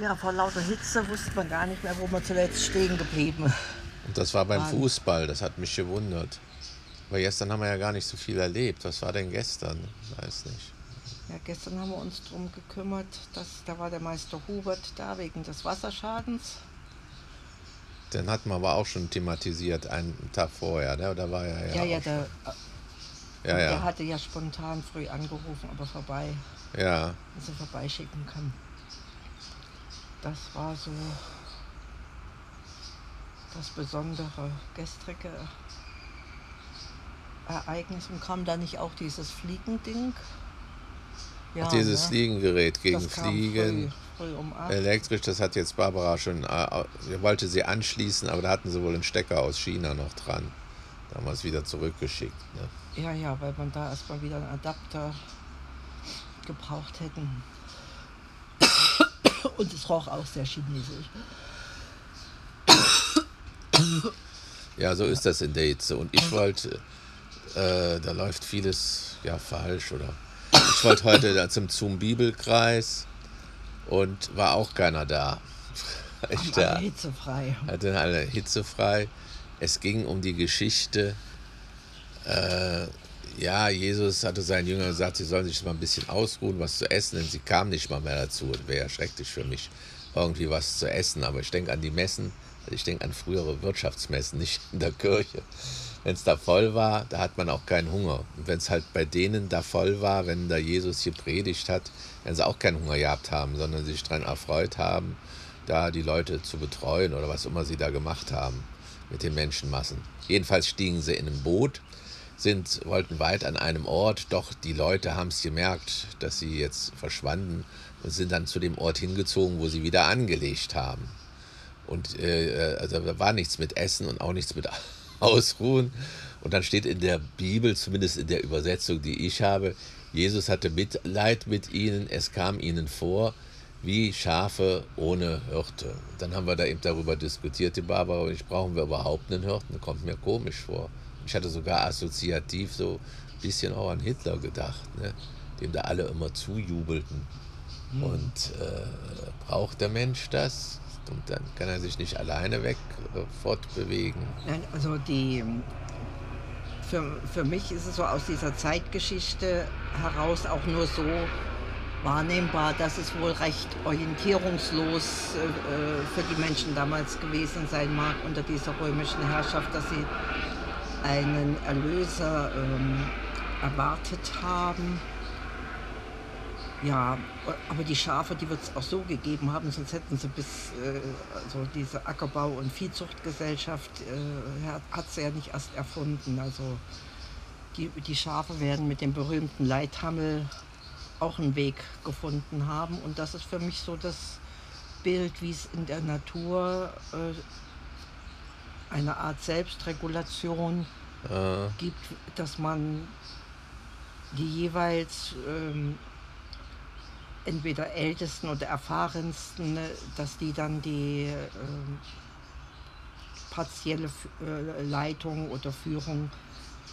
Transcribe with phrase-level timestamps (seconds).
[0.00, 3.44] Ja, vor lauter Hitze wusste man gar nicht mehr, wo man zuletzt stehen geblieben
[4.06, 4.70] Und das war beim Mann.
[4.70, 6.38] Fußball, das hat mich gewundert.
[7.08, 8.84] Aber gestern haben wir ja gar nicht so viel erlebt.
[8.84, 9.78] Was war denn gestern?
[10.16, 10.72] Weiß nicht.
[11.28, 15.42] Ja, gestern haben wir uns darum gekümmert, dass da war der Meister Hubert da wegen
[15.42, 16.56] des Wasserschadens.
[18.12, 21.14] Den hatten wir aber auch schon thematisiert einen Tag vorher, ne?
[21.14, 21.74] Da war er ja.
[21.74, 22.54] Ja, ja, der, schon.
[23.44, 23.82] ja, der ja.
[23.82, 26.28] hatte ja spontan früh angerufen, ob er vorbei,
[26.76, 27.14] ja.
[27.34, 28.52] dass er vorbeischicken kann.
[30.26, 30.90] Das war so
[33.56, 35.30] das besondere gestrige
[37.48, 38.08] Ereignis.
[38.10, 40.12] Und kam da nicht auch dieses Fliegending?
[41.54, 42.08] Ja, Dieses ne?
[42.08, 43.92] Fliegengerät gegen das Fliegen.
[44.18, 44.52] Früh, früh um.
[44.68, 46.84] Elektrisch, das hat jetzt Barbara schon, äh,
[47.20, 50.50] wollte sie anschließen, aber da hatten sie wohl einen Stecker aus China noch dran.
[51.10, 52.34] Da haben wir es wieder zurückgeschickt.
[52.56, 53.02] Ne?
[53.02, 55.14] Ja, ja, weil man da erstmal wieder einen Adapter
[56.46, 57.44] gebraucht hätten.
[59.56, 61.06] Und es roch auch sehr chinesisch.
[64.76, 65.96] Ja, so ist das in der Hitze.
[65.96, 66.80] Und ich wollte,
[67.54, 70.12] äh, da läuft vieles ja falsch oder.
[70.52, 73.06] Ich wollte heute da zum Zoom Bibelkreis
[73.88, 75.40] und war auch keiner da.
[76.30, 77.56] Ich da alle hitzefrei.
[77.66, 79.06] hatte alle hitzefrei.
[79.60, 81.14] Es ging um die Geschichte.
[82.24, 82.86] Äh,
[83.38, 86.90] ja, Jesus hatte seinen Jüngern gesagt, sie sollen sich mal ein bisschen ausruhen, was zu
[86.90, 88.46] essen, denn sie kamen nicht mal mehr dazu.
[88.46, 89.70] Und wäre ja schrecklich für mich,
[90.14, 91.24] irgendwie was zu essen.
[91.24, 92.32] Aber ich denke an die Messen,
[92.64, 95.42] also ich denke an frühere Wirtschaftsmessen, nicht in der Kirche.
[96.04, 98.24] Wenn es da voll war, da hat man auch keinen Hunger.
[98.36, 101.90] Und wenn es halt bei denen da voll war, wenn da Jesus gepredigt hat,
[102.24, 105.16] werden sie auch keinen Hunger gehabt haben, sondern sich daran erfreut haben,
[105.66, 108.62] da die Leute zu betreuen oder was immer sie da gemacht haben
[109.10, 109.98] mit den Menschenmassen.
[110.28, 111.80] Jedenfalls stiegen sie in ein Boot,
[112.36, 116.94] sind, wollten weit an einem Ort, doch die Leute haben es gemerkt, dass sie jetzt
[116.94, 117.64] verschwanden
[118.02, 121.08] und sind dann zu dem Ort hingezogen, wo sie wieder angelegt haben.
[121.86, 124.68] Und äh, also da war nichts mit Essen und auch nichts mit
[125.20, 125.92] Ausruhen.
[126.42, 129.74] Und dann steht in der Bibel, zumindest in der Übersetzung, die ich habe,
[130.12, 133.34] Jesus hatte Mitleid mit ihnen, es kam ihnen vor
[133.82, 135.94] wie Schafe ohne Hirte.
[136.18, 139.80] Dann haben wir da eben darüber diskutiert, die Barbara ich, brauchen wir überhaupt einen Hirten?
[139.80, 140.90] Kommt mir komisch vor.
[141.26, 143.00] Ich hatte sogar assoziativ so
[143.34, 145.12] ein bisschen auch an Hitler gedacht, ne?
[145.60, 147.26] dem da alle immer zujubelten.
[148.00, 148.82] Und äh,
[149.46, 150.80] braucht der Mensch das?
[151.10, 152.76] Und dann kann er sich nicht alleine weg
[153.14, 154.20] äh, fortbewegen.
[154.46, 155.44] Nein, also die,
[156.88, 159.66] für, für mich ist es so aus dieser Zeitgeschichte
[160.02, 161.04] heraus auch nur so
[162.02, 168.14] wahrnehmbar, dass es wohl recht orientierungslos äh, äh, für die Menschen damals gewesen sein mag
[168.24, 170.04] unter dieser römischen Herrschaft, dass sie
[171.06, 173.04] einen Erlöser ähm,
[173.62, 175.00] erwartet haben.
[176.82, 177.16] Ja,
[177.70, 181.00] aber die Schafe, die wird es auch so gegeben haben, sonst hätten sie bis, äh,
[181.34, 186.38] also diese Ackerbau- und Viehzuchtgesellschaft äh, hat, sie ja nicht erst erfunden.
[186.38, 186.76] Also
[187.76, 190.44] die, die Schafe werden mit dem berühmten Leithammel
[191.18, 192.98] auch einen Weg gefunden haben.
[192.98, 194.38] Und das ist für mich so das
[195.02, 197.32] Bild, wie es in der Natur äh,
[198.90, 200.86] eine Art Selbstregulation
[201.30, 201.98] Äh, gibt,
[202.36, 203.08] dass man
[204.32, 205.98] die jeweils ähm,
[207.44, 211.98] entweder ältesten oder erfahrensten, äh, dass die dann die ähm,
[213.50, 214.10] partielle
[214.40, 216.30] äh, Leitung oder Führung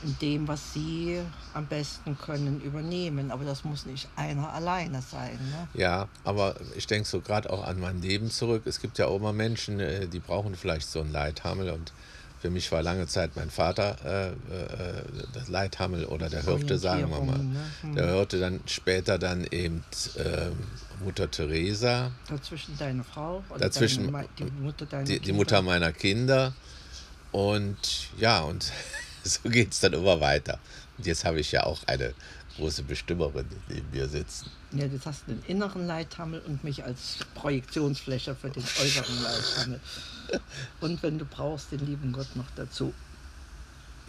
[0.03, 1.19] in dem, was sie
[1.53, 3.31] am besten können, übernehmen.
[3.31, 5.39] Aber das muss nicht einer alleine sein.
[5.51, 5.67] Ne?
[5.73, 8.63] Ja, aber ich denke so gerade auch an mein Leben zurück.
[8.65, 11.93] Es gibt ja auch immer Menschen, äh, die brauchen vielleicht so einen Leithammel und
[12.43, 17.09] für mich war lange Zeit mein Vater äh, äh, das Leithammel oder der Hirte, sagen
[17.09, 17.37] wir mal.
[17.37, 17.55] Ne?
[17.79, 17.95] Hm.
[17.95, 19.81] Der Hirte dann später dann eben
[20.17, 20.51] ähm,
[21.05, 25.31] Mutter Teresa, Dazwischen deine Frau oder Dazwischen deine, die Mutter deiner die, die.
[25.31, 26.53] Mutter meiner Kinder.
[27.31, 28.73] Und ja, und
[29.41, 30.59] so geht es dann immer weiter.
[30.97, 32.13] Und jetzt habe ich ja auch eine
[32.57, 34.51] große Bestimmerin neben mir sitzen.
[34.71, 39.79] Ja, du hast den inneren Leithammel und mich als Projektionsfläche für den äußeren Leithammel.
[40.81, 42.93] Und wenn du brauchst, den lieben Gott noch dazu.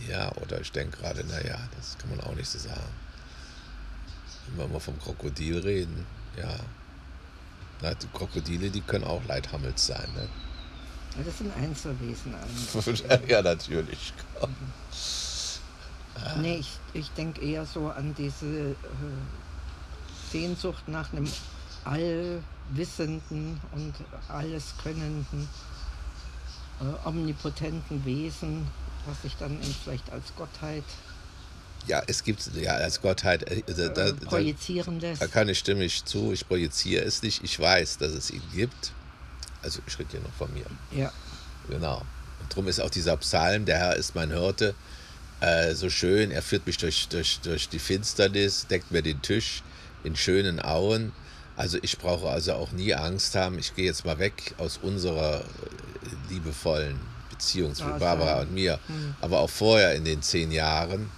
[0.08, 2.80] Ja, oder ich denke gerade, naja, das kann man auch nicht so sagen.
[4.48, 6.06] Wenn wir mal vom Krokodil reden,
[6.38, 6.58] ja.
[7.82, 10.28] Na, die Krokodile, die können auch Leithammels sein, ne?
[11.22, 13.04] Das sind Einzelwesen eigentlich.
[13.28, 14.12] ja, natürlich.
[16.40, 18.74] Nee, ich, ich denke eher so an diese äh,
[20.32, 21.28] Sehnsucht nach einem
[21.84, 23.94] allwissenden und
[24.28, 25.48] alleskönnenden,
[26.80, 28.66] äh, omnipotenten Wesen,
[29.06, 30.84] was sich dann vielleicht als Gottheit
[31.86, 33.42] ja, es gibt ja als Gottheit.
[33.50, 35.22] Äh, da, da, projizieren da, lässt.
[35.22, 36.32] da kann ich stimmig zu.
[36.32, 37.44] Ich projiziere es nicht.
[37.44, 38.92] Ich weiß, dass es ihn gibt.
[39.64, 39.80] Also
[40.10, 40.66] hier noch von mir.
[40.92, 41.12] Ja.
[41.68, 42.02] Genau.
[42.40, 44.74] Und darum ist auch dieser Psalm, der Herr ist mein Hirte,
[45.40, 46.30] äh, so schön.
[46.30, 49.62] Er führt mich durch, durch, durch die Finsternis, deckt mir den Tisch
[50.04, 51.12] in schönen Auen.
[51.56, 53.58] Also ich brauche also auch nie Angst haben.
[53.58, 56.98] Ich gehe jetzt mal weg aus unserer äh, liebevollen
[57.30, 58.78] Beziehung zu Ah, Barbara und mir.
[58.86, 59.14] Hm.
[59.20, 61.10] Aber auch vorher in den zehn Jahren,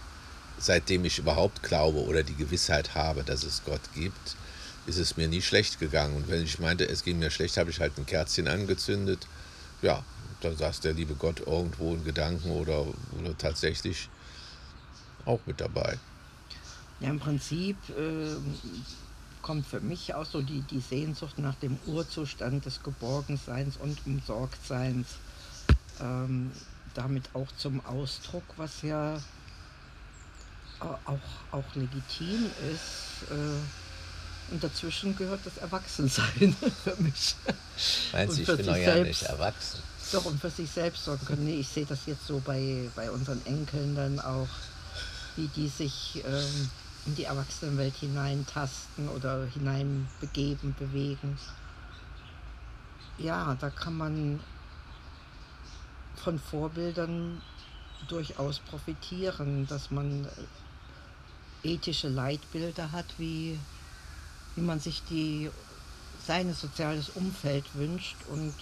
[0.58, 4.36] seitdem ich überhaupt glaube oder die Gewissheit habe, dass es Gott gibt,
[4.86, 6.16] ist es mir nie schlecht gegangen.
[6.16, 9.26] Und wenn ich meinte, es ging mir schlecht, habe ich halt ein Kerzchen angezündet.
[9.82, 10.02] Ja,
[10.40, 12.86] dann saß der liebe Gott irgendwo in Gedanken oder,
[13.20, 14.08] oder tatsächlich
[15.24, 15.98] auch mit dabei.
[17.00, 18.36] Ja, im Prinzip äh,
[19.42, 25.08] kommt für mich auch so die, die Sehnsucht nach dem Urzustand des Geborgenseins und Umsorgtseins
[26.00, 26.52] ähm,
[26.94, 29.20] damit auch zum Ausdruck, was ja
[30.80, 33.30] au- auch, auch legitim ist.
[33.30, 33.85] Äh,
[34.50, 37.34] und dazwischen gehört das Erwachsensein für mich.
[38.12, 39.22] Meinst du, ich für bin noch ja selbst.
[39.22, 39.82] nicht erwachsen?
[40.12, 41.44] Doch, und für sich selbst sorgen können.
[41.44, 44.48] Nee, ich sehe das jetzt so bei, bei unseren Enkeln dann auch,
[45.34, 46.70] wie die sich ähm,
[47.06, 51.36] in die Erwachsenenwelt hineintasten oder hineinbegeben, bewegen.
[53.18, 54.40] Ja, da kann man
[56.16, 57.40] von Vorbildern
[58.08, 63.58] durchaus profitieren, dass man äh, ethische Leitbilder hat, wie,
[64.56, 65.50] wie man sich die,
[66.26, 68.16] sein soziales Umfeld wünscht.
[68.28, 68.54] Und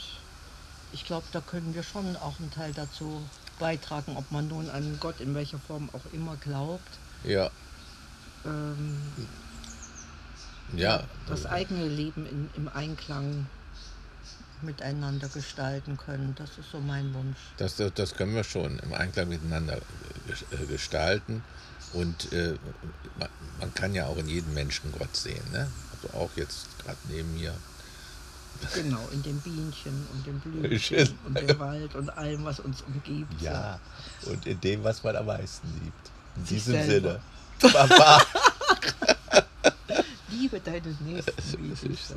[0.92, 3.22] ich glaube, da können wir schon auch einen Teil dazu
[3.58, 6.88] beitragen, ob man nun an Gott in welcher Form auch immer glaubt.
[7.22, 7.50] Ja,
[8.44, 9.00] Ähm,
[10.76, 11.04] ja.
[11.26, 13.46] das eigene Leben in, im Einklang
[14.62, 16.34] miteinander gestalten können.
[16.36, 17.38] Das ist so mein Wunsch.
[17.58, 21.42] Das, das, das können wir schon im Einklang miteinander äh, gestalten.
[21.94, 22.56] Und äh,
[23.18, 23.28] man,
[23.60, 25.42] man kann ja auch in jedem Menschen Gott sehen.
[25.52, 25.68] Ne?
[25.92, 27.54] Also auch jetzt gerade neben mir.
[28.74, 30.62] Genau, in den Bienchen und dem Schön.
[30.62, 33.40] Blümchen und dem Wald und allem, was uns umgibt.
[34.26, 36.10] und in dem, was man am meisten liebt.
[36.36, 37.20] In Sich diesem selber.
[37.60, 37.72] Sinne.
[37.72, 38.22] Baba.
[40.30, 41.76] Liebe deinen Nächsten.